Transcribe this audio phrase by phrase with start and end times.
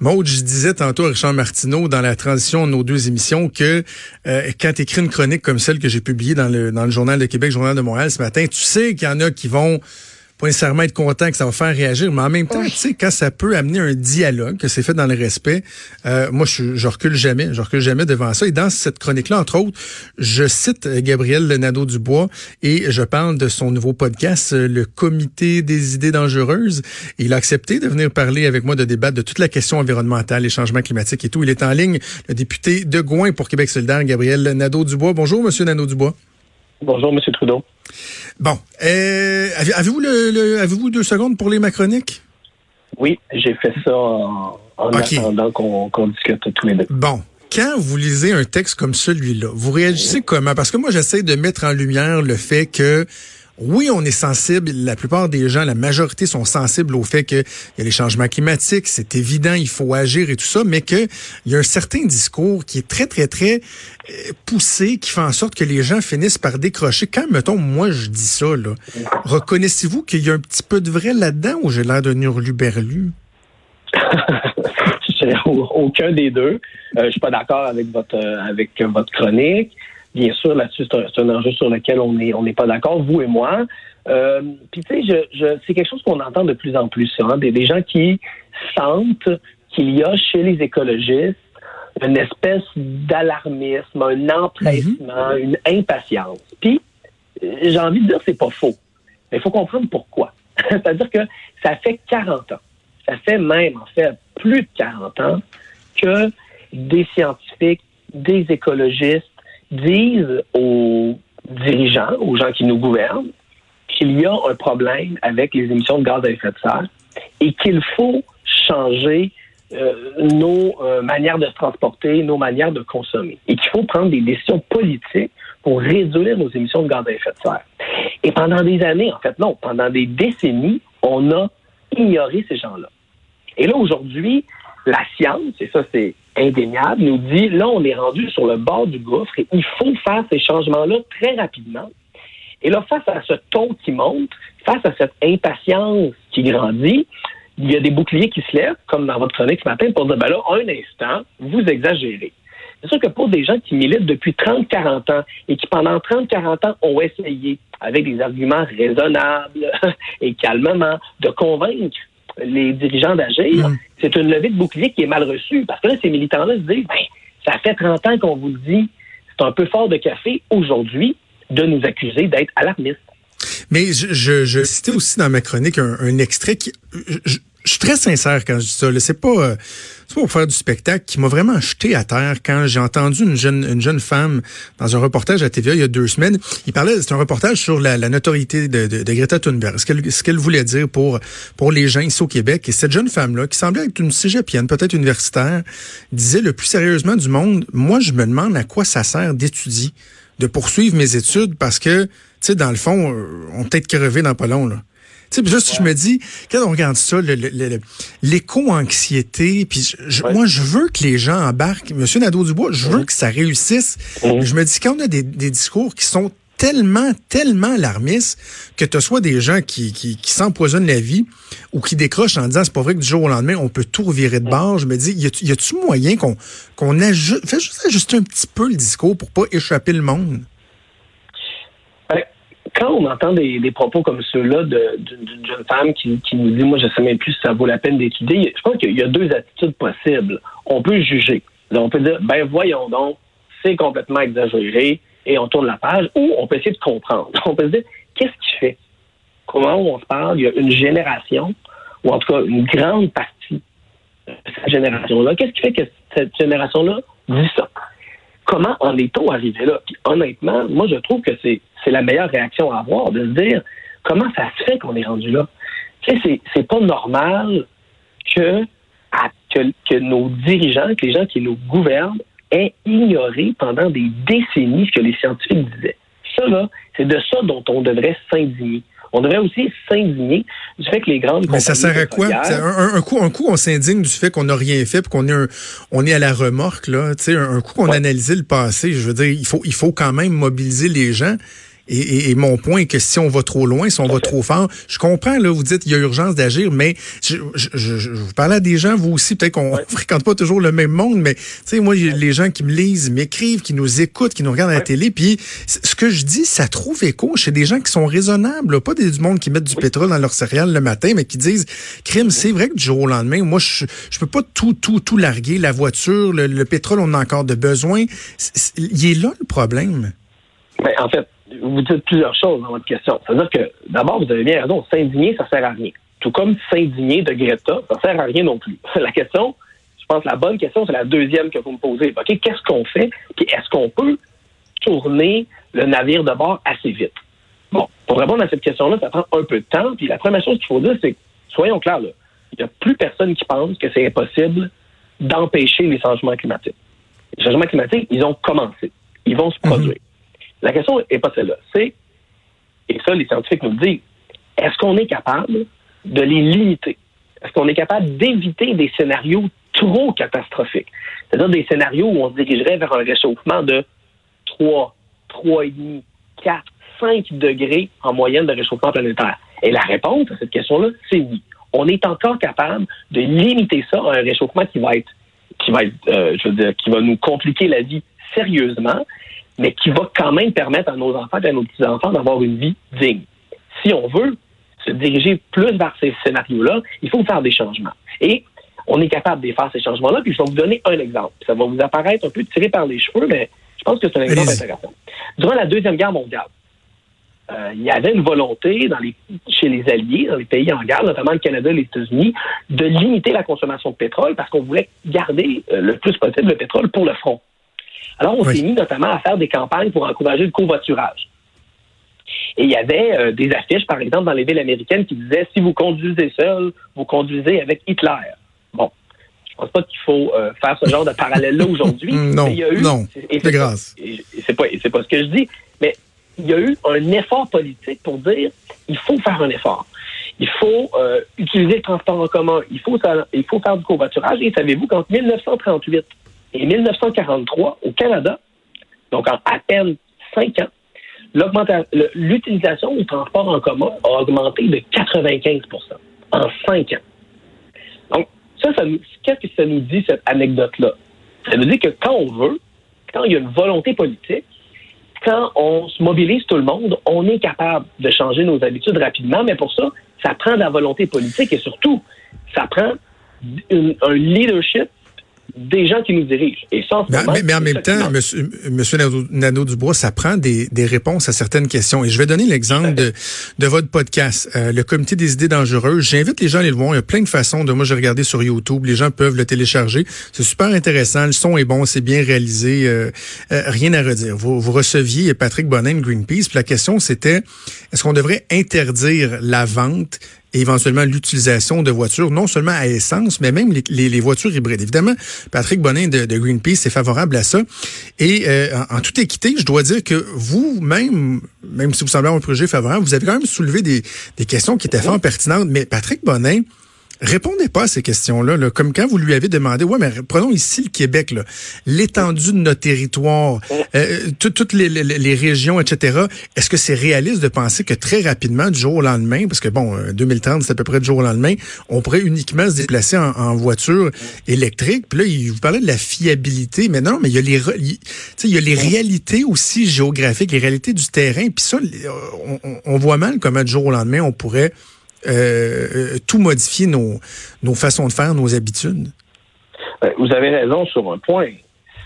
[0.00, 3.82] Maud, je disais tantôt à Richard Martineau dans la transition de nos deux émissions que
[4.28, 6.90] euh, quand tu écris une chronique comme celle que j'ai publiée dans le, dans le
[6.92, 9.48] Journal de Québec, Journal de Montréal ce matin, tu sais qu'il y en a qui
[9.48, 9.80] vont
[10.38, 12.94] pas nécessairement être content que ça va faire réagir, mais en même temps, tu sais,
[12.94, 15.64] quand ça peut amener un dialogue, que c'est fait dans le respect,
[16.06, 18.46] euh, moi, je, je recule jamais, je recule jamais devant ça.
[18.46, 19.78] Et dans cette chronique-là, entre autres,
[20.16, 22.28] je cite Gabriel Nadeau-Dubois
[22.62, 26.82] et je parle de son nouveau podcast, le Comité des idées dangereuses.
[27.18, 30.42] il a accepté de venir parler avec moi, de débattre de toute la question environnementale,
[30.42, 31.42] les changements climatiques et tout.
[31.42, 31.98] Il est en ligne,
[32.28, 35.12] le député de Gouin pour Québec solidaire, Gabriel Nadeau-Dubois.
[35.14, 36.14] Bonjour, Monsieur Nadeau-Dubois.
[36.82, 37.20] Bonjour, M.
[37.32, 37.64] Trudeau.
[38.40, 38.58] Bon.
[38.84, 42.22] Euh, avez-vous le, avez-vous deux secondes pour les macroniques?
[42.98, 46.86] Oui, j'ai fait ça en, attendant qu'on discute tous les deux.
[46.90, 47.22] Bon.
[47.50, 50.54] Quand vous lisez un texte comme celui-là, vous réagissez comment?
[50.54, 53.06] Parce que moi, j'essaie de mettre en lumière le fait que
[53.60, 54.70] oui, on est sensible.
[54.72, 57.44] La plupart des gens, la majorité sont sensibles au fait qu'il
[57.78, 58.88] y a les changements climatiques.
[58.88, 61.08] C'est évident, il faut agir et tout ça, mais qu'il
[61.46, 63.56] y a un certain discours qui est très, très, très
[64.10, 67.06] euh, poussé, qui fait en sorte que les gens finissent par décrocher.
[67.06, 68.74] Quand, mettons, moi, je dis ça, là,
[69.24, 73.10] reconnaissez-vous qu'il y a un petit peu de vrai là-dedans ou j'ai l'air d'un hurluberlu?
[75.46, 76.60] aucun des deux.
[76.96, 79.72] Euh, je suis pas d'accord avec votre euh, avec votre chronique.
[80.14, 83.26] Bien sûr, là-dessus, c'est un, enjeu sur lequel on n'est on pas d'accord, vous et
[83.26, 83.66] moi.
[84.08, 87.12] Euh, Puis tu sais, je, je, c'est quelque chose qu'on entend de plus en plus,
[87.20, 88.20] hein, des, des gens qui
[88.76, 89.28] sentent
[89.70, 91.36] qu'il y a chez les écologistes
[92.06, 95.38] une espèce d'alarmisme, un empressement, mhm.
[95.38, 96.38] une impatience.
[96.60, 96.80] Puis,
[97.40, 98.74] j'ai envie de dire c'est pas faux.
[99.30, 100.32] Mais il faut comprendre pourquoi.
[100.70, 101.20] C'est-à-dire que
[101.62, 102.60] ça fait 40 ans,
[103.06, 105.40] ça fait même, en fait, plus de 40 ans
[106.00, 106.30] que
[106.72, 109.24] des scientifiques, des écologistes
[109.70, 113.30] disent aux dirigeants, aux gens qui nous gouvernent,
[113.88, 116.86] qu'il y a un problème avec les émissions de gaz à effet de serre
[117.40, 119.32] et qu'il faut changer
[119.72, 124.10] euh, nos euh, manières de se transporter, nos manières de consommer et qu'il faut prendre
[124.10, 127.64] des décisions politiques pour réduire nos émissions de gaz à effet de serre.
[128.22, 131.48] Et pendant des années, en fait, non, pendant des décennies, on a
[131.96, 132.88] ignoré ces gens-là.
[133.56, 134.44] Et là, aujourd'hui,
[134.86, 138.86] la science, et ça c'est indéniable, nous dit, là, on est rendu sur le bord
[138.86, 141.90] du gouffre et il faut faire ces changements-là très rapidement.
[142.62, 144.30] Et là, face à ce ton qui monte,
[144.64, 147.06] face à cette impatience qui grandit,
[147.56, 150.06] il y a des boucliers qui se lèvent, comme dans votre chronique ce matin, pour
[150.06, 152.32] dire, ben là, un instant, vous exagérez.
[152.80, 156.68] C'est sûr que pour des gens qui militent depuis 30-40 ans et qui pendant 30-40
[156.68, 159.70] ans ont essayé, avec des arguments raisonnables
[160.20, 161.98] et calmement, de convaincre
[162.44, 163.78] les dirigeants d'agir, mm.
[164.00, 165.64] c'est une levée de bouclier qui est mal reçue.
[165.66, 167.04] Parce que là, ces militants-là se disent, ben,
[167.46, 168.88] ça fait 30 ans qu'on vous dit,
[169.28, 171.16] c'est un peu fort de café aujourd'hui
[171.50, 172.98] de nous accuser d'être alarmistes.
[173.70, 176.72] Mais je, je, citais aussi dans ma chronique un, extrait qui,
[177.24, 177.38] je
[177.70, 178.88] suis très sincère quand je dis ça.
[178.98, 179.56] C'est pas, euh,
[180.06, 183.22] c'est pas pour faire du spectacle qui m'a vraiment jeté à terre quand j'ai entendu
[183.22, 184.42] une jeune, une jeune femme
[184.78, 186.38] dans un reportage à TVA il y a deux semaines.
[186.66, 190.22] Il parlait, c'est un reportage sur la, notoriété de, de, Greta Thunberg, ce qu'elle, ce
[190.22, 191.20] qu'elle voulait dire pour,
[191.56, 192.68] pour les gens ici au Québec.
[192.68, 195.62] Et cette jeune femme-là, qui semblait être une cégepienne, peut-être universitaire,
[196.12, 199.90] disait le plus sérieusement du monde, moi, je me demande à quoi ça sert d'étudier,
[200.38, 203.86] de poursuivre mes études parce que, tu sais, dans le fond, euh, on peut être
[203.86, 204.82] crevé dans pas long, là.
[205.30, 207.18] Tu sais, juste, je me dis, quand on regarde ça,
[208.22, 209.94] l'éco-anxiété, puis
[210.32, 211.92] moi, je veux que les gens embarquent.
[211.92, 213.98] Monsieur Nadeau-Dubois, je veux que ça réussisse.
[214.22, 218.38] Je me dis, quand on a des, discours qui sont tellement, tellement alarmistes
[218.76, 221.24] que ce soit des gens qui, qui, qui s'empoisonnent la vie
[221.72, 223.84] ou qui décrochent en disant c'est pas vrai que du jour au lendemain on peut
[223.84, 224.78] tout revirer de bord.
[224.78, 226.36] Je me dis, y a-tu moyen qu'on
[226.74, 230.42] qu'on ajuste, fait juste ajuster un petit peu le discours pour pas échapper le monde?
[232.74, 236.86] Quand on entend des, propos comme ceux-là d'une jeune femme qui, nous dit, moi, je
[236.86, 239.08] ne sais même plus si ça vaut la peine d'étudier, je pense qu'il y a
[239.08, 240.40] deux attitudes possibles.
[240.66, 241.42] On peut juger.
[241.70, 243.16] On peut dire, ben voyons donc,
[243.62, 247.30] c'est complètement exagéré et on tourne la page, ou on peut essayer de comprendre.
[247.44, 247.82] On peut se dire,
[248.14, 248.78] qu'est-ce qui fait?
[249.46, 250.38] Comment on se parle?
[250.38, 251.54] Il y a une génération,
[252.02, 253.62] ou en tout cas une grande partie
[254.26, 255.34] de cette génération-là.
[255.34, 255.82] Qu'est-ce qui fait que
[256.16, 257.68] cette génération-là dit ça?
[258.44, 259.80] Comment en est-on arrivé là?
[259.84, 263.40] Puis honnêtement, moi, je trouve que c'est c'est la meilleure réaction à avoir, de se
[263.40, 263.62] dire
[264.02, 265.46] comment ça se fait qu'on est rendu là?
[266.02, 267.66] Tu sais, c'est pas normal
[268.34, 268.64] que,
[269.54, 272.18] que, nos dirigeants, que les gens qui nous gouvernent,
[272.50, 275.96] aient ignoré pendant des décennies ce que les scientifiques disaient.
[276.36, 278.82] Ça, là, c'est de ça dont on devrait s'indigner.
[279.12, 280.44] On devrait aussi s'indigner
[280.78, 282.28] du fait que les grandes Mais ça sert à quoi?
[282.28, 285.48] Un, coup, un coup, on s'indigne du fait qu'on n'a rien fait et qu'on est,
[285.90, 286.88] on est à la remorque.
[286.88, 287.12] Là.
[287.28, 288.92] un, un coup, on analyse le passé.
[288.92, 291.36] Je veux dire, il faut, il faut quand même mobiliser les gens
[291.88, 294.68] Et, mon point est que si on va trop loin, si on va trop fort,
[294.88, 298.52] je comprends, là, vous dites il y a urgence d'agir, mais je, je, vous parle
[298.52, 301.34] à des gens, vous aussi, peut-être qu'on ne fréquente pas toujours le même monde, mais
[301.34, 304.70] tu sais, moi, les gens qui me lisent, m'écrivent, qui nous écoutent, qui nous regardent
[304.70, 307.90] à la télé, puis ce que je dis, ça trouve écho chez des gens qui
[307.90, 311.12] sont raisonnables, pas des, du monde qui mettent du pétrole dans leur céréales le matin,
[311.16, 311.66] mais qui disent,
[312.04, 315.00] crime, c'est vrai que du jour au lendemain, moi, je, je peux pas tout, tout,
[315.00, 318.04] tout larguer, la voiture, le, pétrole, on a encore de besoin.
[318.76, 320.12] il est là le problème.
[320.82, 321.26] Ben, en fait,
[321.62, 323.20] vous dites plusieurs choses dans votre question.
[323.26, 325.90] C'est-à-dire que, d'abord, vous avez bien raison, s'indigner, ça sert à rien.
[326.20, 328.78] Tout comme s'indigner de Greta, ça sert à rien non plus.
[328.96, 329.54] La question,
[329.98, 332.14] je pense la bonne question, c'est la deuxième que vous me posez.
[332.16, 333.10] OK, qu'est-ce qu'on fait?
[333.36, 334.18] Puis est-ce qu'on peut
[334.80, 337.12] tourner le navire de bord assez vite?
[337.70, 339.94] Bon, pour répondre à cette question-là, ça prend un peu de temps.
[339.96, 341.14] Puis la première chose qu'il faut dire, c'est,
[341.50, 342.08] soyons clairs, là,
[342.52, 344.70] il n'y a plus personne qui pense que c'est impossible
[345.20, 346.76] d'empêcher les changements climatiques.
[347.36, 348.90] Les changements climatiques, ils ont commencé.
[349.26, 349.70] Ils vont se mhm.
[349.70, 349.98] produire.
[350.62, 351.56] La question n'est pas celle-là.
[351.74, 351.94] C'est,
[352.88, 354.00] et ça, les scientifiques nous le disent,
[354.56, 355.66] est-ce qu'on est capable
[356.04, 356.96] de les limiter?
[357.42, 360.88] Est-ce qu'on est capable d'éviter des scénarios trop catastrophiques?
[361.30, 363.84] C'est-à-dire des scénarios où on se dirigerait vers un réchauffement de
[364.46, 364.94] 3,
[365.30, 366.02] 3,5,
[366.42, 366.64] 4,
[367.00, 369.38] 5 degrés en moyenne de réchauffement planétaire.
[369.62, 371.42] Et la réponse à cette question-là, c'est oui.
[371.72, 375.10] On est encore capable de limiter ça à un réchauffement qui va être,
[375.58, 378.02] qui va être, euh, je veux dire, qui va nous compliquer la vie
[378.34, 379.04] sérieusement,
[379.58, 382.58] mais qui va quand même permettre à nos enfants et à nos petits-enfants d'avoir une
[382.58, 383.22] vie digne.
[383.82, 384.36] Si on veut
[384.86, 387.92] se diriger plus vers ces scénarios-là, il faut faire des changements.
[388.20, 388.44] Et
[388.86, 390.20] on est capable de faire ces changements-là.
[390.22, 391.32] Puis je vais vous donner un exemple.
[391.46, 394.18] Ça va vous apparaître un peu tiré par les cheveux, mais je pense que c'est
[394.18, 394.92] un exemple intéressant.
[395.38, 396.46] Durant la Deuxième Guerre mondiale,
[397.50, 399.14] euh, il y avait une volonté dans les,
[399.48, 402.34] chez les Alliés, dans les pays en guerre, notamment le Canada et les États-Unis,
[402.68, 406.56] de limiter la consommation de pétrole parce qu'on voulait garder euh, le plus possible le
[406.56, 407.40] pétrole pour le front.
[408.18, 411.28] Alors, on s'est mis notamment à faire des campagnes pour encourager le covoiturage.
[412.56, 415.46] Et il y avait euh, des affiches, par exemple, dans les villes américaines qui disaient
[415.54, 418.16] si vous conduisez seul, vous conduisez avec Hitler.
[418.74, 418.90] Bon,
[419.48, 422.12] je pense pas qu'il faut euh, faire ce genre de parallèle-là aujourd'hui.
[422.12, 423.94] non, il y a eu, non, c'est grâce.
[424.44, 425.48] C'est pas, c'est pas ce que je dis,
[425.80, 425.94] mais
[426.38, 428.50] il y a eu un effort politique pour dire
[428.88, 429.86] il faut faire un effort.
[430.40, 432.60] Il faut euh, utiliser le transport en commun.
[432.70, 432.98] Il faut,
[433.32, 434.38] il faut faire du covoiturage.
[434.40, 436.04] Et savez-vous qu'entre 1938
[436.52, 438.38] et 1943, au Canada,
[439.10, 439.96] donc en à peine
[440.34, 440.68] cinq ans,
[442.14, 445.62] l'utilisation du transport en commun a augmenté de 95%
[446.32, 448.14] en cinq ans.
[448.14, 448.28] Donc,
[448.62, 448.84] ça, ça
[449.22, 450.92] qu'est-ce que ça nous dit, cette anecdote-là?
[451.50, 452.58] Ça nous dit que quand on veut,
[453.12, 454.44] quand il y a une volonté politique,
[455.24, 459.44] quand on se mobilise tout le monde, on est capable de changer nos habitudes rapidement,
[459.44, 459.90] mais pour ça,
[460.24, 462.02] ça prend de la volonté politique et surtout,
[462.54, 462.94] ça prend
[463.70, 464.88] un leadership
[465.56, 466.66] des gens qui nous dirigent.
[466.70, 468.98] Et ça, mais, en même temps, monsieur, monsieur
[469.30, 472.04] Nadeau-Dubois, ça prend des, des, réponses à certaines questions.
[472.04, 473.12] Et je vais donner l'exemple de,
[473.58, 476.04] de votre podcast, euh, le Comité des idées dangereuses.
[476.04, 476.92] J'invite les gens à aller le voir.
[476.92, 477.64] Il y a plein de façons.
[477.64, 478.84] De moi, j'ai regardé sur YouTube.
[478.84, 480.04] Les gens peuvent le télécharger.
[480.32, 481.26] C'est super intéressant.
[481.26, 482.86] Le son est bon, c'est bien réalisé.
[482.86, 483.10] Euh,
[483.50, 484.36] euh, rien à redire.
[484.36, 486.48] Vous, vous receviez Patrick Bonin de Greenpeace.
[486.48, 487.42] Puis la question, c'était
[487.92, 490.18] est-ce qu'on devrait interdire la vente
[490.54, 494.80] et éventuellement l'utilisation de voitures, non seulement à essence, mais même les, voitures hybrides.
[494.80, 495.14] Évidemment,
[495.50, 497.60] Patrick Bonin de, Greenpeace est favorable à ça.
[498.18, 501.40] Et euh, en, toute équité, je dois dire que vous-même,
[501.70, 504.02] même si vous semblez un projet favorable, vous avez quand même soulevé des,
[504.36, 505.68] des questions qui étaient fort pertinentes.
[505.68, 506.62] Mais Patrick Bonin,
[507.20, 508.56] répondez pas à ces questions-là.
[508.56, 508.70] Là.
[508.70, 511.34] Comme quand vous lui avez demandé, ouais, mais prenons ici le Québec,
[511.86, 513.60] l'étendue de notre territoire,
[513.94, 516.26] euh, toutes les, les, régions, etc.
[516.56, 519.68] Est-ce que c'est réaliste de penser que très rapidement, du jour au lendemain, parce que
[519.68, 521.54] bon, 2030, euh, c'est à peu près du jour au lendemain,
[521.88, 524.10] on pourrait uniquement se déplacer en, voiture
[524.46, 525.06] électrique?
[525.08, 527.60] Puis là, il vous parlait de la fiabilité, mais non, mais il y a les,
[528.44, 531.48] il y a les réalités aussi géographiques, les réalités du terrain.
[531.48, 531.78] Puis ça,
[532.62, 534.72] on, on voit mal comment du jour au lendemain, on pourrait
[535.26, 537.20] euh, tout modifier nos,
[537.62, 539.08] nos façons de faire, nos habitudes?
[540.00, 541.50] Ben, vous avez raison sur un point.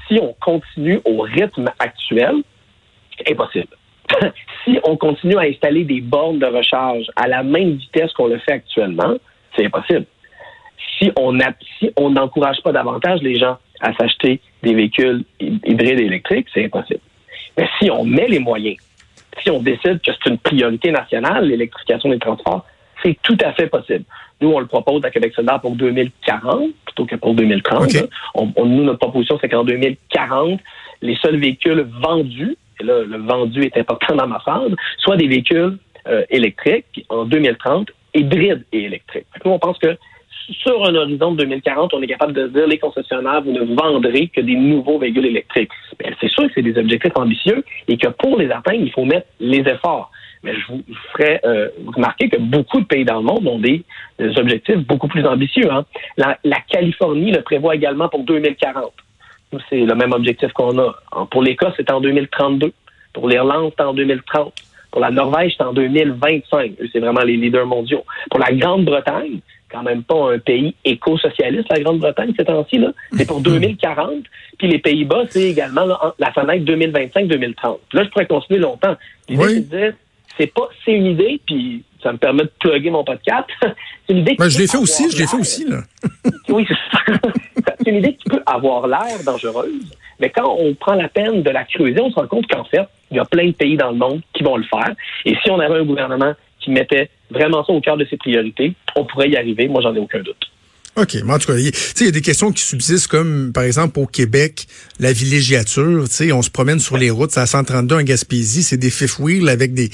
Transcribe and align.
Si 0.09 0.19
on 0.21 0.35
continue 0.41 1.01
au 1.05 1.21
rythme 1.23 1.71
actuel, 1.79 2.37
c'est 3.19 3.33
impossible. 3.33 3.77
si 4.65 4.79
on 4.85 4.97
continue 4.97 5.37
à 5.37 5.43
installer 5.43 5.85
des 5.85 6.01
bornes 6.01 6.39
de 6.39 6.47
recharge 6.47 7.07
à 7.17 7.29
la 7.29 7.43
même 7.43 7.73
vitesse 7.73 8.13
qu'on 8.13 8.29
le 8.29 8.39
fait 8.39 8.53
actuellement, 8.53 9.15
c'est 9.57 9.67
impossible. 9.67 10.07
Si 10.99 11.11
on 11.17 11.39
si 11.79 11.91
on 11.97 12.11
n'encourage 12.11 12.61
pas 12.63 12.73
davantage 12.73 13.21
les 13.23 13.39
gens 13.39 13.59
à 13.81 13.93
s'acheter 13.95 14.41
des 14.63 14.75
véhicules 14.75 15.25
hybrides 15.41 16.01
et 16.01 16.05
électriques, 16.05 16.47
c'est 16.53 16.65
impossible. 16.65 17.01
Mais 17.57 17.69
si 17.79 17.91
on 17.91 18.05
met 18.05 18.29
les 18.29 18.39
moyens, 18.39 18.77
si 19.43 19.51
on 19.51 19.61
décide 19.61 20.01
que 20.01 20.13
c'est 20.13 20.31
une 20.31 20.39
priorité 20.39 20.91
nationale, 20.91 21.47
l'électrification 21.47 22.11
des 22.11 22.19
transports, 22.19 22.65
c'est 23.03 23.17
tout 23.23 23.37
à 23.45 23.53
fait 23.53 23.67
possible. 23.67 24.05
Nous, 24.41 24.51
on 24.51 24.59
le 24.59 24.67
propose 24.67 25.05
à 25.05 25.11
Québec 25.11 25.33
solidaire 25.35 25.61
pour 25.61 25.77
2040 25.77 26.71
plutôt 26.85 27.07
que 27.07 27.17
pour 27.17 27.35
2030. 27.35 27.97
nous, 28.37 28.85
notre 28.85 28.99
proposition, 28.99 29.39
c'est 29.41 29.49
qu'en 29.49 29.65
2040, 29.65 30.61
les 31.01 31.17
seuls 31.17 31.37
véhicules 31.37 31.87
vendus, 32.03 32.57
et 32.81 32.85
là, 32.85 33.03
le 33.03 33.19
vendu 33.19 33.63
est 33.63 33.77
important 33.77 34.17
dans 34.17 34.27
ma 34.27 34.39
phrase, 34.41 34.73
soient 34.99 35.17
des 35.17 35.29
véhicules 35.29 35.79
euh, 36.09 36.25
électriques, 36.31 37.05
en 37.09 37.25
2030, 37.25 37.91
hybrides 38.15 38.65
et 38.73 38.85
électriques. 38.85 39.27
Nous, 39.45 39.53
on 39.53 39.59
pense 39.59 39.79
que 39.79 39.97
sur 40.51 40.85
un 40.85 40.95
horizon 40.95 41.33
de 41.33 41.45
2040, 41.45 41.95
on 41.95 42.03
est 42.03 42.07
capable 42.07 42.33
de 42.33 42.49
dire 42.49 42.67
les 42.67 42.79
concessionnaires, 42.79 43.43
vous 43.43 43.53
ne 43.53 43.75
vendrez 43.75 44.29
que 44.29 44.41
des 44.41 44.57
nouveaux 44.57 44.99
véhicules 44.99 45.27
électriques. 45.27 45.71
c'est 46.21 46.29
sûr 46.29 46.45
que 46.45 46.53
c'est 46.55 46.63
des 46.63 46.77
objectifs 46.79 47.13
ambitieux 47.15 47.65
et 47.89 47.97
que 47.97 48.09
pour 48.09 48.39
les 48.39 48.51
atteindre, 48.51 48.81
il 48.81 48.91
faut 48.91 49.05
mettre 49.05 49.29
les 49.41 49.61
efforts. 49.61 50.11
Mais 50.43 50.55
je 50.55 50.73
vous, 50.73 50.83
ferai 51.13 51.41
euh, 51.45 51.69
remarquer 51.95 52.29
que 52.29 52.39
beaucoup 52.39 52.81
de 52.81 52.87
pays 52.87 53.05
dans 53.05 53.19
le 53.19 53.25
monde 53.25 53.47
ont 53.47 53.59
des, 53.59 53.85
objectifs 54.37 54.79
beaucoup 54.79 55.09
plus 55.09 55.25
ambitieux. 55.27 55.71
Hein. 55.71 55.85
La, 56.17 56.37
Californie 56.69 57.31
le 57.31 57.43
prévoit 57.43 57.75
également 57.75 58.09
pour 58.09 58.25
2040. 58.25 58.93
C'est 59.69 59.81
le 59.81 59.95
même 59.95 60.13
objectif 60.13 60.53
qu'on 60.53 60.79
a. 60.79 60.95
Pour 61.31 61.43
l'Écosse, 61.43 61.75
c'est 61.77 61.91
en 61.91 62.01
2032. 62.01 62.73
Pour 63.13 63.29
l'Irlande, 63.29 63.73
c'est 63.77 63.85
en 63.85 63.93
2030. 63.93 64.55
Pour 64.91 65.01
la 65.01 65.11
Norvège, 65.11 65.55
c'est 65.57 65.65
en 65.65 65.73
2025. 65.73 66.73
C'est 66.93 67.01
vraiment 67.01 67.23
les 67.23 67.37
leaders 67.37 67.67
mondiaux. 67.67 68.05
Pour 68.31 68.41
la 68.41 68.53
Grande-Bretagne, 68.53 69.41
quand 69.73 69.83
même 69.83 70.03
pas 70.03 70.35
un 70.35 70.39
pays 70.39 70.75
éco-socialiste, 70.85 71.69
la 71.71 71.81
Grande-Bretagne, 71.81 72.33
ces 72.37 72.45
temps-ci, 72.45 72.79
là. 72.79 72.93
C'est 73.17 73.27
pour 73.27 73.41
2040. 73.41 74.25
Puis 74.59 74.69
les 74.69 74.79
Pays-Bas, 74.79 75.25
c'est 75.31 75.51
également 75.51 75.87
la 76.19 76.33
fenêtre 76.33 76.65
2025-2030. 76.65 77.79
Là, 77.95 78.05
je 78.05 78.09
pourrais 78.11 78.27
continuer 78.27 78.61
longtemps. 78.61 78.97
L'idée, 79.29 79.45
c'est 79.49 79.71
de 79.71 79.77
dire, 79.77 79.93
c'est 80.39 80.53
pas, 80.53 80.69
c'est 80.85 80.93
une 80.93 81.07
idée, 81.07 81.41
puis 81.47 81.85
ça 82.03 82.13
me 82.13 82.19
permet 82.19 82.45
de 82.45 82.53
plugger 82.59 82.91
mon 82.91 83.05
podcast. 83.05 83.49
c'est 83.63 84.13
une 84.13 84.19
idée 84.19 84.37
ben, 84.39 84.49
je 84.49 84.59
l'ai 84.59 84.67
fait 84.67 84.79
aussi, 84.79 85.11
je 85.11 85.19
l'ai 85.19 85.27
fait 85.27 85.37
aussi, 85.37 85.65
là. 85.69 85.79
oui, 86.49 86.67
c'est 87.07 87.91
une 87.91 87.97
idée 87.97 88.15
qui 88.15 88.29
peut 88.29 88.43
avoir 88.47 88.87
l'air 88.87 89.23
dangereuse, 89.25 89.97
mais 90.21 90.31
quand 90.31 90.57
on 90.59 90.75
prend 90.75 90.95
la 90.95 91.09
peine 91.09 91.43
de 91.43 91.51
la 91.51 91.65
creuser, 91.65 92.01
on 92.01 92.11
se 92.11 92.17
rend 92.17 92.27
compte 92.27 92.47
qu'en 92.47 92.65
fait, 92.65 92.87
il 93.11 93.17
y 93.17 93.21
a 93.21 93.25
plein 93.25 93.47
de 93.47 93.53
pays 93.53 93.77
dans 93.77 93.91
le 93.91 93.97
monde 93.97 94.21
qui 94.35 94.43
vont 94.43 94.57
le 94.57 94.65
faire. 94.65 94.95
Et 95.25 95.37
si 95.43 95.51
on 95.51 95.61
avait 95.61 95.79
un 95.79 95.85
gouvernement 95.85 96.35
qui 96.61 96.71
mettait 96.71 97.11
vraiment 97.31 97.65
ça 97.65 97.73
au 97.73 97.81
cœur 97.81 97.97
de 97.97 98.05
ses 98.05 98.17
priorités, 98.17 98.73
on 98.97 99.05
pourrait 99.05 99.29
y 99.29 99.37
arriver. 99.37 99.69
Moi, 99.69 99.83
j'en 99.83 99.95
ai 99.95 99.99
aucun 99.99 100.21
doute. 100.21 100.51
OK. 100.95 101.17
Mais 101.25 101.33
en 101.33 101.39
tout 101.39 101.47
cas, 101.47 101.57
il 101.57 101.73
y 102.05 102.09
a 102.09 102.11
des 102.11 102.21
questions 102.21 102.53
qui 102.53 102.63
subsistent 102.63 103.07
comme, 103.07 103.53
par 103.55 103.65
exemple, 103.65 103.99
au 103.99 104.07
Québec, 104.07 104.67
la 105.01 105.13
villégiature. 105.13 106.05
On 106.33 106.43
se 106.43 106.51
promène 106.51 106.81
sur 106.81 106.99
les 106.99 107.09
routes, 107.09 107.31
c'est 107.31 107.41
à 107.41 107.47
132 107.47 107.95
en 107.95 108.03
Gaspésie, 108.03 108.63
c'est 108.63 108.77
des 108.77 108.91
fifth 108.91 109.19
wheels 109.19 109.49
avec 109.49 109.73
des, 109.73 109.89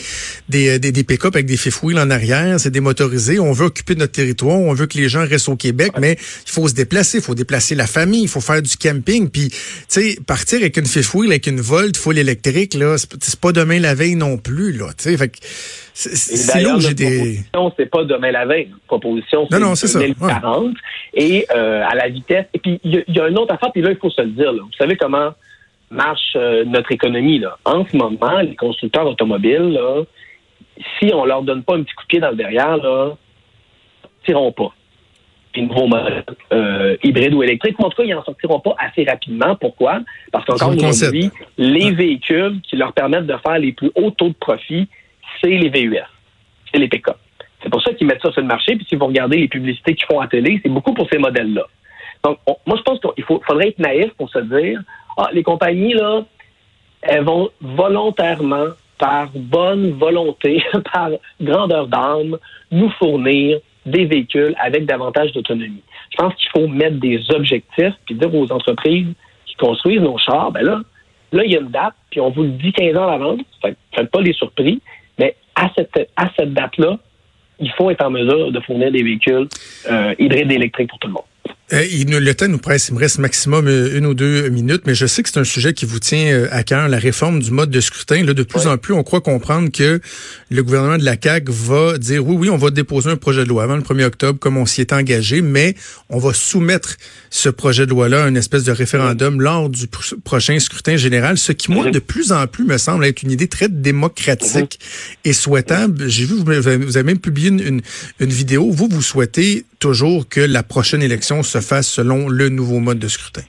des, 0.49 0.71
euh, 0.71 0.79
des, 0.81 0.91
des 0.91 1.05
pick-up 1.05 1.37
avec 1.37 1.47
des 1.47 1.57
fifth 1.57 1.85
wheels 1.85 2.01
en 2.01 2.11
arrière, 2.11 2.59
c'est 2.59 2.73
des 2.73 2.81
motorisés. 2.81 3.39
On 3.39 3.53
veut 3.53 3.67
occuper 3.67 3.95
notre 3.95 4.13
territoire, 4.13 4.59
on 4.59 4.75
veut 4.75 4.87
que 4.87 4.99
les 4.99 5.09
gens 5.09 5.25
restent 5.25 5.49
au 5.49 5.57
Québec, 5.57 5.93
mais 6.01 6.17
il 6.47 6.51
faut 6.51 6.67
se 6.67 6.75
déplacer, 6.75 7.19
il 7.19 7.25
faut 7.25 7.37
déplacer 7.37 7.77
la 7.77 7.87
famille, 7.87 8.23
il 8.23 8.29
faut 8.29 8.41
faire 8.41 8.61
du 8.61 8.77
camping. 8.77 9.29
Puis, 9.29 9.51
tu 9.51 9.57
sais, 9.89 10.19
partir 10.27 10.59
avec 10.59 10.77
une 10.79 10.87
fifth 10.87 11.15
wheel, 11.15 11.31
avec 11.31 11.47
une 11.47 11.61
Volt 11.61 11.97
full 11.97 12.19
électrique, 12.19 12.75
là, 12.75 12.97
c'est 12.99 13.39
pas 13.39 13.53
demain 13.53 13.79
la 13.79 13.95
veille 13.95 14.17
non 14.17 14.37
plus, 14.37 14.73
là. 14.73 14.89
Tu 14.97 15.11
sais, 15.11 15.17
fait 15.17 15.33
c'est 15.99 16.61
là 16.61 16.77
où 16.77 16.81
j'ai 16.81 16.95
des. 16.95 17.41
c'est 17.77 17.91
pas 17.91 18.05
demain 18.05 18.31
la 18.31 18.47
veille. 18.47 18.71
Proposition, 18.87 19.49
c'est 19.51 19.93
2040. 19.93 20.77
Et 21.15 21.47
euh, 21.55 21.85
à 21.87 21.95
la 21.95 22.09
vitesse. 22.09 22.47
Et 22.55 22.59
puis, 22.59 22.81
il 22.85 23.05
y, 23.09 23.21
a 23.21 23.29
une 23.29 23.39
autre 23.39 23.55
affaire, 23.55 23.73
puis 23.73 23.83
là, 23.83 23.91
il 23.91 23.97
faut 23.97 24.11
se 24.11 24.23
le 24.23 24.29
dire. 24.29 24.53
Vous 24.53 24.73
savez 24.79 24.97
comment 24.97 25.33
marche 25.91 26.33
euh, 26.37 26.65
notre 26.65 26.93
économie. 26.93 27.39
Là. 27.39 27.59
En 27.65 27.85
ce 27.87 27.97
moment, 27.97 28.41
les 28.41 28.57
constructeurs 28.57 29.07
automobiles, 29.07 29.73
là, 29.73 30.03
si 30.99 31.11
on 31.15 31.25
leur 31.25 31.43
donne 31.43 31.63
pas 31.63 31.77
un 31.77 31.83
petit 31.83 31.95
coup 31.95 32.05
de 32.05 32.09
pied 32.09 32.21
dans 32.21 32.31
le 32.31 32.37
derrière, 32.37 32.77
là, 32.77 33.17
tireront 34.25 34.53
pas. 34.53 34.73
Puis 35.53 35.63
nouveaux 35.63 35.87
modèles 35.87 36.25
euh, 36.53 36.97
hybrides 37.03 37.35
ou 37.35 37.43
électriques, 37.43 37.77
en 37.81 37.89
tout 37.89 37.97
cas, 37.97 38.05
ils 38.05 38.15
n'en 38.15 38.23
sortiront 38.23 38.61
pas 38.61 38.77
assez 38.79 39.05
rapidement. 39.05 39.57
Pourquoi? 39.57 40.01
Parce 40.31 40.45
qu'encore 40.45 40.77
aujourd'hui, 40.77 41.31
les 41.57 41.91
véhicules 41.93 42.61
qui 42.63 42.77
leur 42.77 42.93
permettent 42.93 43.27
de 43.27 43.37
faire 43.37 43.59
les 43.59 43.73
plus 43.73 43.91
hauts 43.95 44.11
taux 44.11 44.29
de 44.29 44.35
profit, 44.35 44.89
c'est 45.41 45.49
les 45.49 45.71
VUS, 45.71 45.99
c'est 46.71 46.79
les 46.79 46.89
pick-up. 46.89 47.17
C'est 47.63 47.71
pour 47.71 47.83
ça 47.83 47.93
qu'ils 47.93 48.07
mettent 48.07 48.23
ça 48.23 48.33
sur 48.33 48.41
le 48.41 48.47
marché. 48.47 48.77
Puis 48.77 48.87
si 48.89 48.97
vous 48.97 49.07
regardez 49.07 49.39
les 49.39 49.49
publicités 49.49 49.95
qu'ils 49.95 50.07
font 50.07 50.21
à 50.21 50.29
télé, 50.29 50.61
c'est 50.63 50.69
beaucoup 50.69 50.95
pour 50.95 51.09
ces 51.11 51.19
modèles-là. 51.19 51.65
Donc, 52.25 52.39
moi, 52.67 52.77
je 52.77 52.83
pense 52.83 52.99
qu'il 53.01 53.25
faudrait 53.25 53.69
être 53.69 53.79
naïf 53.79 54.13
pour 54.15 54.29
se 54.31 54.39
dire, 54.39 54.81
ah, 55.17 55.29
les 55.33 55.43
compagnies, 55.43 55.95
là, 55.95 56.25
elles 57.03 57.25
vont 57.25 57.51
volontairement, 57.61 58.67
par 58.99 59.29
bonne 59.35 59.93
volonté, 59.93 60.63
par 60.93 61.11
grandeur 61.41 61.87
d'âme, 61.87 62.37
nous 62.71 62.91
fournir 62.91 63.59
des 63.87 64.05
véhicules 64.05 64.55
avec 64.59 64.87
davantage 64.87 65.33
d'autonomie. 65.33 65.83
Je 66.11 66.17
pense 66.17 66.35
qu'il 66.35 66.51
faut 66.51 66.67
mettre 66.67 66.97
des 66.97 67.21
objectifs, 67.31 67.95
puis 68.05 68.15
dire 68.15 68.35
aux 68.35 68.51
entreprises 68.53 69.07
qui 69.47 69.55
construisent 69.55 70.01
nos 70.01 70.19
chars, 70.19 70.51
ben 70.51 70.65
là, 70.65 70.81
là, 71.33 71.45
il 71.45 71.53
y 71.53 71.57
a 71.57 71.61
une 71.61 71.69
date, 71.69 71.95
puis 72.11 72.21
on 72.21 72.31
vous 72.31 72.43
le 72.43 72.51
dit 72.51 72.73
15 72.73 72.97
ans 72.97 73.09
à 73.09 73.13
l'avance, 73.13 73.41
faites 73.63 74.11
pas 74.11 74.21
les 74.21 74.33
surpris, 74.33 74.81
mais 75.19 75.37
à 75.55 75.71
cette, 75.77 76.11
à 76.17 76.29
cette 76.37 76.53
date-là, 76.53 76.99
il 77.59 77.71
faut 77.73 77.91
être 77.91 78.05
en 78.05 78.11
mesure 78.11 78.53
de 78.53 78.61
fournir 78.61 78.91
des 78.93 79.03
véhicules 79.03 79.49
euh, 79.91 80.15
hybrides 80.19 80.51
électriques 80.51 80.91
pour 80.91 80.99
tout 80.99 81.09
le 81.09 81.15
monde. 81.15 81.25
Euh, 81.73 81.85
le 81.85 82.33
temps 82.33 82.49
nous 82.49 82.59
presse, 82.59 82.89
il 82.89 82.95
me 82.95 82.99
reste 82.99 83.19
maximum 83.19 83.67
euh, 83.67 83.99
une 83.99 84.07
ou 84.07 84.15
deux 84.15 84.49
minutes, 84.49 84.83
mais 84.87 84.95
je 84.95 85.05
sais 85.05 85.23
que 85.23 85.29
c'est 85.29 85.39
un 85.39 85.45
sujet 85.45 85.75
qui 85.75 85.85
vous 85.85 85.99
tient 85.99 86.33
euh, 86.33 86.49
à 86.51 86.63
cœur, 86.63 86.89
la 86.89 86.99
réforme 86.99 87.41
du 87.41 87.51
mode 87.51 87.71
de 87.71 87.81
scrutin. 87.81 88.25
Là, 88.25 88.33
de 88.33 88.43
plus 88.43 88.67
en 88.67 88.79
plus, 88.79 88.95
on 88.95 89.03
croit 89.03 89.21
comprendre 89.21 89.71
que 89.71 90.01
le 90.51 90.63
gouvernement 90.63 90.97
de 90.97 91.05
la 91.05 91.17
CAQ 91.23 91.53
va 91.53 91.99
dire 91.99 92.27
oui, 92.27 92.37
oui, 92.39 92.49
on 92.49 92.57
va 92.57 92.71
déposer 92.71 93.11
un 93.11 93.17
projet 93.17 93.45
de 93.45 93.49
loi 93.51 93.65
avant 93.65 93.77
le 93.77 93.83
1er 93.83 94.05
octobre, 94.05 94.39
comme 94.39 94.57
on 94.57 94.65
s'y 94.65 94.81
est 94.81 94.95
engagé, 94.95 95.43
mais 95.43 95.75
on 96.09 96.19
va 96.19 96.33
soumettre 96.33 96.97
ce 97.29 97.51
projet 97.51 97.85
de 97.85 97.91
loi-là 97.91 98.25
à 98.25 98.29
une 98.29 98.39
espèce 98.39 98.65
de 98.65 98.73
référendum 98.73 99.43
lors 99.43 99.69
du 99.69 99.89
prochain 100.25 100.59
scrutin 100.59 100.97
général, 100.97 101.37
ce 101.37 101.53
qui, 101.53 101.71
moi, 101.71 101.91
de 101.91 101.99
plus 101.99 102.33
en 102.33 102.47
plus 102.47 102.65
me 102.65 102.79
semble 102.79 103.05
être 103.05 103.23
une 103.23 103.31
idée 103.31 103.49
très 103.49 103.69
démocratique 103.69 104.81
et 105.27 105.35
souhaitable. 105.35 106.09
J'ai 106.09 106.25
vu, 106.25 106.37
vous 106.37 106.51
avez 106.51 107.03
même 107.03 107.19
publié 107.19 107.49
une, 107.51 107.83
une 108.21 108.31
vidéo. 108.31 108.71
Vous, 108.71 108.89
vous 108.91 109.03
souhaitez 109.03 109.67
toujours 109.79 110.29
que 110.29 110.41
la 110.41 110.63
prochaine 110.63 111.03
élection 111.03 111.43
se 111.43 111.58
fasse 111.61 111.89
selon 111.89 112.29
le 112.29 112.49
nouveau 112.49 112.79
mode 112.81 112.99
de 112.99 113.09
scrutin? 113.09 113.43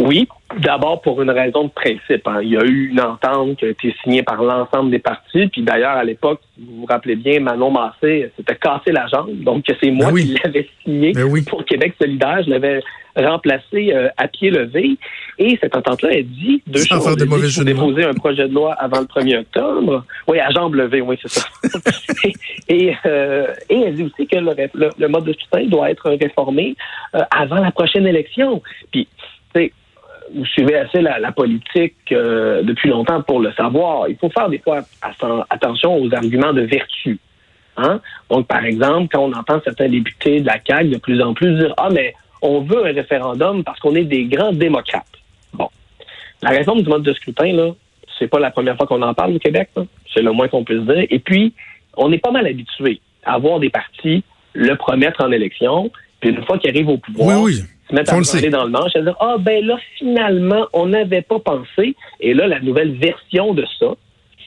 Oui, 0.00 0.28
d'abord 0.60 1.00
pour 1.02 1.20
une 1.22 1.30
raison 1.30 1.64
de 1.64 1.70
principe. 1.70 2.26
Hein. 2.26 2.40
Il 2.42 2.50
y 2.50 2.56
a 2.56 2.64
eu 2.64 2.90
une 2.90 3.00
entente 3.00 3.56
qui 3.56 3.64
a 3.64 3.68
été 3.68 3.94
signée 4.02 4.22
par 4.22 4.42
l'ensemble 4.42 4.90
des 4.90 5.00
partis. 5.00 5.48
Puis 5.48 5.62
d'ailleurs, 5.62 5.96
à 5.96 6.04
l'époque, 6.04 6.40
vous 6.56 6.80
vous 6.80 6.86
rappelez 6.86 7.16
bien, 7.16 7.40
Manon 7.40 7.70
Massé 7.70 8.30
s'était 8.36 8.56
cassé 8.56 8.92
la 8.92 9.06
jambe. 9.08 9.42
Donc 9.42 9.64
c'est 9.66 9.90
moi 9.90 10.12
ben 10.12 10.18
qui 10.18 10.38
l'avais 10.42 10.68
signé 10.84 11.12
ben 11.12 11.44
pour 11.44 11.64
Québec 11.64 11.94
solidaire. 12.00 12.42
Je 12.44 12.50
l'avais 12.50 12.80
remplacé 13.16 13.92
euh, 13.92 14.08
à 14.16 14.28
pied 14.28 14.50
levé. 14.50 14.96
Et 15.38 15.58
cette 15.60 15.76
entente-là, 15.76 16.10
elle 16.12 16.26
dit 16.26 16.62
deux 16.66 16.84
choses. 16.84 17.04
Faire 17.04 17.16
de 17.16 17.64
déposer 17.64 18.04
un 18.04 18.14
projet 18.14 18.48
de 18.48 18.54
loi 18.54 18.74
avant 18.74 19.00
le 19.00 19.06
1er 19.06 19.40
octobre. 19.40 20.04
Oui, 20.26 20.38
à 20.38 20.50
jambe 20.50 20.74
levée, 20.74 21.00
oui, 21.00 21.18
c'est 21.20 21.30
ça. 21.30 21.48
et, 22.68 22.94
euh, 23.06 23.46
et 23.68 23.80
elle 23.80 23.94
dit 23.94 24.04
aussi 24.04 24.26
que 24.26 24.36
le, 24.36 25.08
mode 25.08 25.24
de 25.24 25.32
scrutin 25.32 25.66
doit 25.66 25.90
être 25.90 26.10
réformé 26.10 26.76
euh, 27.14 27.22
avant 27.30 27.60
la 27.60 27.70
prochaine 27.70 28.06
élection. 28.06 28.62
Puis, 28.92 29.08
vous 30.34 30.44
suivez 30.46 30.76
assez 30.76 31.00
la, 31.00 31.32
politique 31.32 31.94
depuis 32.10 32.88
longtemps 32.88 33.22
pour 33.22 33.40
le 33.40 33.52
savoir. 33.52 34.08
Il 34.08 34.16
faut 34.16 34.30
faire 34.30 34.48
des 34.48 34.58
fois 34.58 34.82
attention 35.50 35.96
aux 35.96 36.12
arguments 36.14 36.52
de 36.52 36.62
vertu. 36.62 37.18
Hein? 37.76 38.00
Donc, 38.30 38.46
par 38.46 38.64
exemple, 38.64 39.08
quand 39.12 39.22
on 39.22 39.32
entend 39.32 39.60
certains 39.64 39.88
députés 39.88 40.40
de 40.40 40.46
la 40.46 40.58
CAQ 40.64 40.88
de 40.88 40.98
plus 40.98 41.22
en 41.22 41.32
plus 41.34 41.56
dire 41.58 41.72
Ah, 41.76 41.88
mais 41.92 42.14
on 42.42 42.60
veut 42.60 42.86
un 42.86 42.92
référendum 42.92 43.64
parce 43.64 43.78
qu'on 43.80 43.94
est 43.94 44.04
des 44.04 44.24
grands 44.24 44.52
démocrates. 44.52 45.06
Bon. 45.52 45.68
La 46.42 46.50
réforme 46.50 46.82
du 46.82 46.88
mode 46.88 47.02
de 47.02 47.12
scrutin, 47.12 47.52
là, 47.52 47.70
c'est 48.18 48.28
pas 48.28 48.40
la 48.40 48.50
première 48.50 48.76
fois 48.76 48.86
qu'on 48.86 49.02
en 49.02 49.14
parle 49.14 49.34
au 49.34 49.38
Québec, 49.38 49.70
c'est 50.12 50.22
le 50.22 50.32
moins 50.32 50.48
qu'on 50.48 50.64
puisse 50.64 50.82
dire. 50.82 51.06
Et 51.10 51.18
puis, 51.18 51.54
on 51.96 52.12
est 52.12 52.18
pas 52.18 52.30
mal 52.30 52.46
habitué 52.46 53.00
à 53.24 53.34
avoir 53.34 53.60
des 53.60 53.70
partis 53.70 54.24
le 54.54 54.74
promettre 54.74 55.22
en 55.22 55.30
élection, 55.30 55.90
puis 56.20 56.30
une 56.30 56.44
fois 56.44 56.58
qu'ils 56.58 56.70
arrivent 56.70 56.88
au 56.88 56.98
pouvoir, 56.98 57.46
se 57.88 57.94
mettre 57.94 58.12
à 58.12 58.20
parler 58.20 58.50
dans 58.50 58.64
le 58.64 58.70
manche, 58.70 58.94
à 58.96 59.00
dire 59.00 59.16
Ah 59.20 59.36
ben 59.38 59.64
là, 59.64 59.76
finalement, 59.96 60.66
on 60.72 60.86
n'avait 60.86 61.22
pas 61.22 61.38
pensé. 61.38 61.94
Et 62.20 62.34
là, 62.34 62.46
la 62.46 62.60
nouvelle 62.60 62.92
version 62.92 63.54
de 63.54 63.64
ça, 63.78 63.94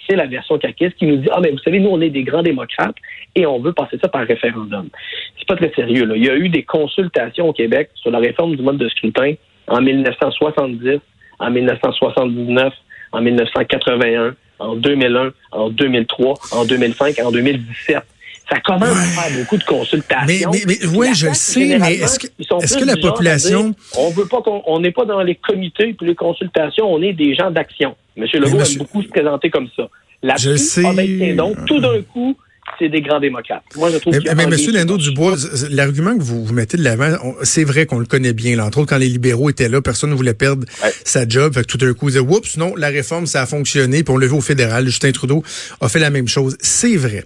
c'est 0.07 0.15
la 0.15 0.27
version 0.27 0.57
caquiste 0.57 0.95
qui 0.97 1.05
nous 1.05 1.17
dit 1.17 1.29
Ah, 1.31 1.39
mais 1.41 1.51
vous 1.51 1.59
savez, 1.59 1.79
nous, 1.79 1.89
on 1.89 2.01
est 2.01 2.09
des 2.09 2.23
grands 2.23 2.43
démocrates 2.43 2.95
et 3.35 3.45
on 3.45 3.59
veut 3.59 3.73
passer 3.73 3.97
ça 4.01 4.07
par 4.07 4.25
référendum. 4.25 4.89
C'est 5.37 5.47
pas 5.47 5.55
très 5.55 5.71
sérieux. 5.73 6.05
Là. 6.05 6.15
Il 6.15 6.25
y 6.25 6.29
a 6.29 6.35
eu 6.35 6.49
des 6.49 6.63
consultations 6.63 7.49
au 7.49 7.53
Québec 7.53 7.89
sur 7.95 8.11
la 8.11 8.19
réforme 8.19 8.55
du 8.55 8.61
mode 8.61 8.77
de 8.77 8.89
scrutin 8.89 9.33
en 9.67 9.81
1970, 9.81 10.99
en 11.39 11.51
1979, 11.51 12.73
en 13.11 13.21
1981, 13.21 14.35
en 14.59 14.75
2001, 14.75 15.31
en 15.51 15.69
2003, 15.69 16.33
en 16.51 16.65
2005, 16.65 17.19
en 17.19 17.31
2017 17.31 18.03
ça 18.51 18.59
commence 18.59 18.89
à 18.89 19.21
faire 19.21 19.39
beaucoup 19.39 19.57
de 19.57 19.63
consultations. 19.63 20.51
Mais, 20.51 20.63
mais, 20.67 20.85
oui, 20.87 21.07
je 21.13 21.27
le 21.27 21.33
sais, 21.33 21.77
mais 21.79 21.95
est-ce 21.95 22.19
que, 22.19 22.27
est 22.27 22.79
que 22.79 22.85
la 22.85 22.97
population... 22.97 23.73
on 23.97 24.09
veut 24.09 24.25
pas 24.25 24.41
qu'on 24.41 24.79
n'est 24.79 24.91
pas 24.91 25.05
dans 25.05 25.21
les 25.21 25.35
comités 25.35 25.93
pour 25.93 26.05
les 26.05 26.15
consultations, 26.15 26.91
on 26.91 27.01
est 27.01 27.13
des 27.13 27.33
gens 27.33 27.49
d'action. 27.49 27.95
M. 28.17 28.25
Legault 28.33 28.59
aime 28.59 28.77
beaucoup 28.77 29.01
se 29.03 29.07
présenter 29.07 29.49
comme 29.49 29.69
ça. 29.75 29.87
La 30.21 30.35
je 30.35 30.55
sais. 30.57 31.33
donc, 31.33 31.65
tout 31.65 31.79
d'un 31.79 32.01
coup, 32.01 32.35
c'est 32.77 32.89
des 32.89 33.01
grands 33.01 33.19
démocrates. 33.19 33.63
Moi, 33.75 33.89
je 33.91 33.97
trouve 33.97 34.13
mais, 34.13 34.35
mais 34.35 34.43
M. 34.43 34.55
Lindo 34.73 34.97
Dubois, 34.97 35.35
l'argument 35.69 36.17
que 36.17 36.23
vous, 36.23 36.45
vous 36.45 36.53
mettez 36.53 36.77
de 36.77 36.83
l'avant, 36.83 37.15
c'est 37.43 37.63
vrai 37.63 37.85
qu'on 37.85 37.99
le 37.99 38.05
connaît 38.05 38.33
bien. 38.33 38.55
Là. 38.55 38.65
Entre 38.65 38.79
autres, 38.79 38.89
quand 38.89 38.97
les 38.97 39.09
libéraux 39.09 39.49
étaient 39.49 39.69
là, 39.69 39.81
personne 39.81 40.11
ne 40.11 40.15
voulait 40.15 40.33
perdre 40.33 40.65
sa 41.03 41.27
job. 41.27 41.53
Fait 41.53 41.61
que 41.61 41.67
tout 41.67 41.77
d'un 41.77 41.93
coup, 41.93 42.09
ils 42.09 42.13
disaient, 42.13 42.19
oups, 42.19 42.57
non, 42.57 42.75
la 42.75 42.89
réforme, 42.89 43.25
ça 43.25 43.41
a 43.41 43.45
fonctionné, 43.45 44.03
puis 44.03 44.13
on 44.13 44.17
le 44.17 44.27
vu 44.27 44.33
au 44.33 44.41
fédéral. 44.41 44.85
Justin 44.85 45.11
Trudeau 45.11 45.43
a 45.79 45.89
fait 45.89 45.99
la 45.99 46.09
même 46.09 46.27
chose. 46.27 46.57
C'est 46.59 46.95
vrai. 46.97 47.25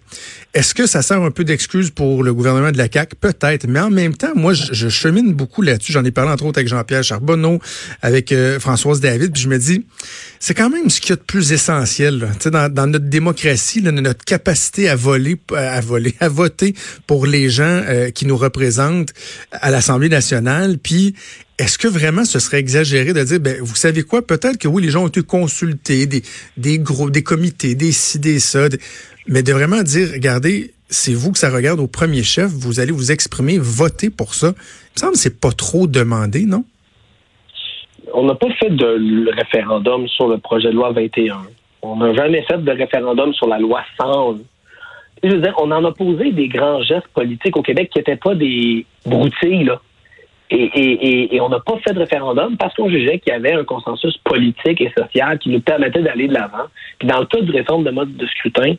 Est-ce 0.53 0.73
que 0.73 0.87
ça 0.87 1.01
sert 1.01 1.21
un 1.21 1.31
peu 1.31 1.43
d'excuse 1.43 1.89
pour 1.89 2.23
le 2.23 2.33
gouvernement 2.33 2.71
de 2.71 2.77
la 2.77 2.87
CAQ? 2.91 3.15
Peut-être. 3.19 3.67
Mais 3.67 3.79
en 3.79 3.89
même 3.89 4.15
temps, 4.15 4.31
moi, 4.35 4.53
je, 4.53 4.87
chemine 4.87 5.33
beaucoup 5.33 5.61
là-dessus. 5.61 5.91
J'en 5.91 6.05
ai 6.05 6.11
parlé 6.11 6.31
entre 6.31 6.45
autres 6.45 6.59
avec 6.59 6.69
Jean-Pierre 6.69 7.03
Charbonneau, 7.03 7.59
avec 8.01 8.31
euh, 8.31 8.59
Françoise 8.59 9.01
David, 9.01 9.33
puis 9.33 9.41
je 9.41 9.49
me 9.49 9.57
dis, 9.57 9.85
c'est 10.39 10.53
quand 10.53 10.69
même 10.69 10.89
ce 10.89 11.01
qu'il 11.01 11.09
y 11.09 11.13
a 11.13 11.15
de 11.17 11.21
plus 11.21 11.51
essentiel 11.51 12.29
dans, 12.45 12.71
dans 12.71 12.87
notre 12.87 13.09
démocratie, 13.09 13.81
là, 13.81 13.91
notre 13.91 14.23
capacité 14.23 14.87
à 14.87 14.95
voler, 14.95 15.24
à 15.55 15.81
voler, 15.81 16.13
à 16.19 16.29
voter 16.29 16.73
pour 17.07 17.25
les 17.25 17.49
gens 17.49 17.63
euh, 17.63 18.09
qui 18.11 18.25
nous 18.25 18.37
représentent 18.37 19.13
à 19.51 19.71
l'Assemblée 19.71 20.09
nationale. 20.09 20.77
Puis, 20.77 21.15
est-ce 21.57 21.77
que 21.77 21.87
vraiment 21.87 22.25
ce 22.25 22.39
serait 22.39 22.59
exagéré 22.59 23.13
de 23.13 23.23
dire, 23.23 23.39
ben, 23.39 23.57
vous 23.61 23.75
savez 23.75 24.03
quoi, 24.03 24.25
peut-être 24.25 24.57
que 24.57 24.67
oui, 24.67 24.83
les 24.83 24.89
gens 24.89 25.03
ont 25.03 25.07
été 25.07 25.23
consultés, 25.23 26.05
des, 26.05 26.21
des 26.57 26.79
groupes, 26.79 27.11
des 27.11 27.23
comités, 27.23 27.75
des 27.75 27.91
ci, 27.91 28.19
des 28.19 28.39
ça, 28.39 28.67
mais 29.27 29.41
de 29.41 29.53
vraiment 29.53 29.81
dire, 29.81 30.09
regardez, 30.13 30.73
c'est 30.89 31.13
vous 31.13 31.31
que 31.31 31.39
ça 31.39 31.49
regarde 31.49 31.79
au 31.79 31.87
premier 31.87 32.23
chef, 32.23 32.47
vous 32.47 32.79
allez 32.79 32.91
vous 32.91 33.11
exprimer, 33.11 33.57
voter 33.57 34.09
pour 34.09 34.33
ça. 34.33 34.47
Il 34.47 34.95
me 34.95 34.99
semble 34.99 35.13
que 35.13 35.19
c'est 35.19 35.39
pas 35.39 35.51
trop 35.51 35.87
demandé, 35.87 36.45
non? 36.45 36.63
On 38.13 38.25
n'a 38.25 38.35
pas 38.35 38.51
fait 38.59 38.69
de 38.69 39.29
référendum 39.35 40.07
sur 40.07 40.27
le 40.27 40.37
projet 40.37 40.69
de 40.69 40.75
loi 40.75 40.91
21. 40.91 41.41
On 41.81 41.97
n'a 41.97 42.13
jamais 42.13 42.43
fait 42.43 42.63
de 42.63 42.71
référendum 42.71 43.33
sur 43.33 43.47
la 43.47 43.59
loi 43.59 43.81
100. 43.99 44.37
Je 45.25 45.31
veux 45.31 45.41
dire, 45.41 45.55
on 45.57 45.71
en 45.71 45.83
a 45.83 45.91
posé 45.91 46.31
des 46.31 46.47
grands 46.47 46.83
gestes 46.83 47.07
politiques 47.07 47.57
au 47.57 47.63
Québec 47.63 47.89
qui 47.91 47.97
n'étaient 47.97 48.15
pas 48.15 48.35
des 48.35 48.85
broutilles, 49.05 49.63
là. 49.63 49.81
Et, 50.51 51.39
on 51.41 51.49
n'a 51.49 51.59
pas 51.59 51.77
fait 51.79 51.93
de 51.93 51.99
référendum 51.99 52.55
parce 52.55 52.75
qu'on 52.75 52.87
jugeait 52.87 53.17
qu'il 53.17 53.33
y 53.33 53.35
avait 53.35 53.53
un 53.53 53.63
consensus 53.63 54.15
politique 54.19 54.79
et 54.79 54.93
social 54.95 55.39
qui 55.39 55.49
nous 55.49 55.59
permettait 55.59 56.03
d'aller 56.03 56.27
de 56.27 56.33
l'avant. 56.33 56.67
Puis 56.99 57.07
dans 57.07 57.19
le 57.19 57.25
cas 57.25 57.41
de 57.41 57.51
réforme 57.51 57.83
de 57.83 57.89
mode 57.89 58.15
de 58.15 58.27
scrutin, 58.27 58.75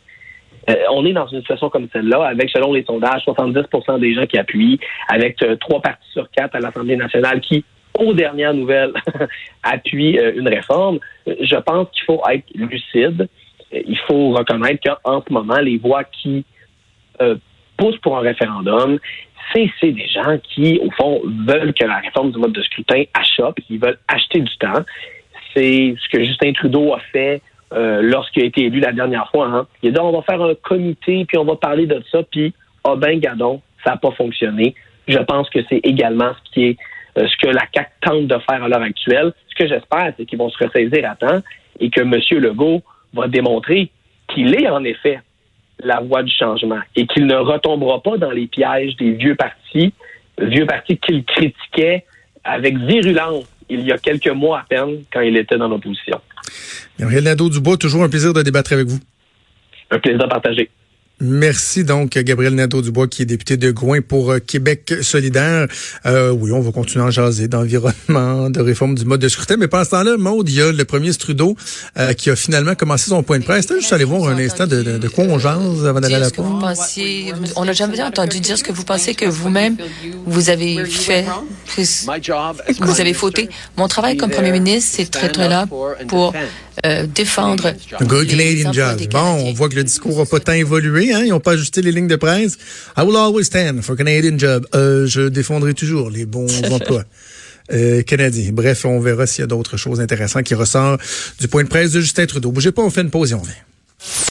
euh, 0.70 0.74
on 0.92 1.04
est 1.04 1.12
dans 1.12 1.26
une 1.26 1.40
situation 1.40 1.68
comme 1.68 1.88
celle-là, 1.92 2.24
avec, 2.24 2.50
selon 2.50 2.72
les 2.72 2.84
sondages, 2.84 3.22
70% 3.24 3.98
des 3.98 4.14
gens 4.14 4.26
qui 4.26 4.38
appuient, 4.38 4.78
avec 5.08 5.42
euh, 5.42 5.56
trois 5.56 5.80
partis 5.80 6.08
sur 6.12 6.30
quatre 6.30 6.54
à 6.54 6.60
l'Assemblée 6.60 6.96
nationale 6.96 7.40
qui, 7.40 7.64
aux 7.98 8.14
dernières 8.14 8.54
nouvelles, 8.54 8.92
appuient 9.64 10.20
euh, 10.20 10.32
une 10.36 10.48
réforme. 10.48 11.00
Je 11.26 11.56
pense 11.56 11.88
qu'il 11.90 12.04
faut 12.04 12.22
être 12.30 12.44
lucide. 12.54 13.28
Il 13.72 13.98
faut 14.06 14.30
reconnaître 14.30 14.80
qu'en 14.82 15.22
ce 15.26 15.32
moment, 15.32 15.58
les 15.58 15.78
voix 15.78 16.04
qui 16.04 16.44
poussent 17.76 17.98
pour 17.98 18.18
un 18.18 18.20
référendum, 18.20 18.98
c'est 19.80 19.92
des 19.92 20.06
gens 20.08 20.38
qui, 20.42 20.78
au 20.82 20.90
fond, 20.90 21.22
veulent 21.24 21.72
que 21.72 21.84
la 21.84 21.98
réforme 21.98 22.30
du 22.30 22.38
mode 22.38 22.52
de 22.52 22.62
scrutin 22.62 23.04
achoppe, 23.14 23.60
qui 23.66 23.78
veulent 23.78 23.98
acheter 24.08 24.40
du 24.40 24.56
temps. 24.58 24.84
C'est 25.54 25.94
ce 25.98 26.08
que 26.10 26.24
Justin 26.24 26.52
Trudeau 26.52 26.94
a 26.94 27.00
fait 27.12 27.42
euh, 27.72 28.02
lorsqu'il 28.02 28.42
a 28.42 28.46
été 28.46 28.64
élu 28.64 28.80
la 28.80 28.92
dernière 28.92 29.30
fois. 29.30 29.46
Hein. 29.46 29.66
Il 29.82 29.90
a 29.90 29.92
dit 29.92 30.00
on 30.00 30.12
va 30.12 30.22
faire 30.22 30.42
un 30.42 30.54
comité, 30.54 31.24
puis 31.26 31.38
on 31.38 31.44
va 31.44 31.56
parler 31.56 31.86
de 31.86 32.02
ça, 32.10 32.22
puis 32.22 32.54
ah 32.84 32.90
oh 32.92 32.96
ben 32.96 33.18
gadon, 33.18 33.62
ça 33.84 33.92
n'a 33.92 33.96
pas 33.96 34.10
fonctionné. 34.12 34.74
Je 35.08 35.18
pense 35.18 35.48
que 35.50 35.60
c'est 35.68 35.80
également 35.84 36.32
ce 36.44 36.52
qui 36.52 36.64
est 36.66 36.76
euh, 37.18 37.26
ce 37.26 37.36
que 37.38 37.50
la 37.50 37.66
CAC 37.66 37.92
tente 38.02 38.26
de 38.26 38.38
faire 38.48 38.62
à 38.62 38.68
l'heure 38.68 38.82
actuelle. 38.82 39.32
Ce 39.48 39.54
que 39.54 39.68
j'espère, 39.68 40.12
c'est 40.16 40.26
qu'ils 40.26 40.38
vont 40.38 40.50
se 40.50 40.62
ressaisir 40.62 41.10
à 41.10 41.16
temps 41.16 41.40
et 41.80 41.88
que 41.88 42.02
M. 42.02 42.14
Legault 42.42 42.82
va 43.20 43.28
démontrer 43.28 43.90
qu'il 44.28 44.54
est 44.54 44.68
en 44.68 44.84
effet 44.84 45.20
la 45.82 46.00
voie 46.00 46.22
du 46.22 46.32
changement 46.32 46.80
et 46.94 47.06
qu'il 47.06 47.26
ne 47.26 47.36
retombera 47.36 48.02
pas 48.02 48.16
dans 48.16 48.30
les 48.30 48.46
pièges 48.46 48.96
des 48.96 49.12
vieux 49.12 49.34
partis, 49.34 49.92
vieux 50.38 50.66
partis 50.66 50.98
qu'il 50.98 51.24
critiquait 51.24 52.04
avec 52.44 52.78
virulence 52.78 53.44
il 53.68 53.84
y 53.84 53.92
a 53.92 53.98
quelques 53.98 54.28
mois 54.28 54.60
à 54.60 54.64
peine 54.68 55.02
quand 55.12 55.20
il 55.20 55.36
était 55.36 55.58
dans 55.58 55.68
l'opposition. 55.68 56.20
Gabriel 56.98 57.24
Nadeau-Dubois, 57.24 57.76
toujours 57.76 58.04
un 58.04 58.08
plaisir 58.08 58.32
de 58.32 58.42
débattre 58.42 58.72
avec 58.72 58.86
vous. 58.86 59.00
Un 59.90 59.98
plaisir 59.98 60.28
partagé. 60.28 60.70
Merci 61.18 61.82
donc 61.82 62.10
Gabriel 62.10 62.54
Nadeau-Dubois 62.54 63.08
qui 63.08 63.22
est 63.22 63.26
député 63.26 63.56
de 63.56 63.70
Gouin 63.70 64.00
pour 64.02 64.32
euh, 64.32 64.38
Québec 64.38 64.92
solidaire. 65.00 65.66
Euh, 66.04 66.30
oui, 66.30 66.52
on 66.52 66.60
va 66.60 66.72
continuer 66.72 67.06
à 67.06 67.10
jaser 67.10 67.48
d'environnement, 67.48 68.50
de 68.50 68.60
réforme 68.60 68.94
du 68.94 69.06
mode 69.06 69.20
de 69.20 69.28
scrutin. 69.28 69.56
Mais 69.56 69.66
pendant 69.66 69.84
ce 69.84 69.90
temps-là, 69.90 70.18
Maude, 70.18 70.48
il 70.50 70.56
y 70.56 70.60
a 70.60 70.70
le 70.70 70.84
premier 70.84 71.14
Trudeau 71.14 71.56
euh, 71.98 72.12
qui 72.12 72.28
a 72.28 72.36
finalement 72.36 72.74
commencé 72.74 73.08
son 73.08 73.22
point 73.22 73.38
de 73.38 73.44
presse. 73.44 73.66
Juste 73.66 73.94
aller 73.94 74.04
voir 74.04 74.28
un 74.28 74.38
instant 74.38 74.66
de, 74.66 74.82
de, 74.82 74.98
de 74.98 75.08
quoi 75.08 75.24
on 75.24 75.38
jase 75.38 75.86
avant 75.86 76.00
d'aller 76.00 76.16
à 76.16 76.18
la 76.18 76.30
pause? 76.30 76.44
On 77.56 77.64
n'a 77.64 77.72
jamais 77.72 78.02
entendu 78.02 78.40
dire 78.40 78.58
ce 78.58 78.62
que 78.64 78.72
vous 78.72 78.84
pensez 78.84 79.14
que 79.14 79.24
vous-même 79.24 79.76
vous 80.26 80.50
avez 80.50 80.84
fait. 80.84 81.24
Vous 82.78 83.00
avez 83.00 83.14
fauté. 83.14 83.48
Mon 83.78 83.88
travail 83.88 84.18
comme 84.18 84.30
premier 84.30 84.52
ministre, 84.52 84.96
c'est 84.96 85.10
d'être 85.10 85.40
là 85.40 85.66
pour 86.08 86.34
euh, 86.84 87.06
défendre. 87.06 87.72
Good 88.02 88.28
Canadian 88.28 88.72
job. 88.72 89.00
Bon, 89.10 89.18
on 89.18 89.52
voit 89.52 89.68
que 89.68 89.76
le 89.76 89.84
discours 89.84 90.18
n'a 90.18 90.26
pas 90.26 90.40
tant 90.40 90.52
évolué. 90.52 91.12
Hein? 91.12 91.22
Ils 91.24 91.30
n'ont 91.30 91.40
pas 91.40 91.52
ajusté 91.52 91.80
les 91.80 91.92
lignes 91.92 92.08
de 92.08 92.16
presse. 92.16 92.58
I 92.96 93.02
will 93.02 93.16
always 93.16 93.44
stand 93.44 93.82
for 93.82 93.96
Canadian 93.96 94.38
job. 94.38 94.66
Euh, 94.74 95.06
je 95.06 95.22
défendrai 95.28 95.74
toujours 95.74 96.10
les 96.10 96.26
bons 96.26 96.46
emplois. 96.70 97.04
Euh, 97.72 98.02
canadiens. 98.02 98.50
Bref, 98.52 98.84
on 98.84 99.00
verra 99.00 99.26
s'il 99.26 99.40
y 99.40 99.44
a 99.44 99.48
d'autres 99.48 99.76
choses 99.76 100.00
intéressantes 100.00 100.44
qui 100.44 100.54
ressortent 100.54 101.00
du 101.40 101.48
point 101.48 101.64
de 101.64 101.68
presse 101.68 101.92
de 101.92 102.00
Justin 102.00 102.26
Trudeau. 102.26 102.52
Bougez 102.52 102.72
pas, 102.72 102.82
on 102.82 102.90
fait 102.90 103.00
une 103.00 103.10
pause 103.10 103.32
et 103.32 103.34
on 103.34 103.42
vient. 103.42 103.52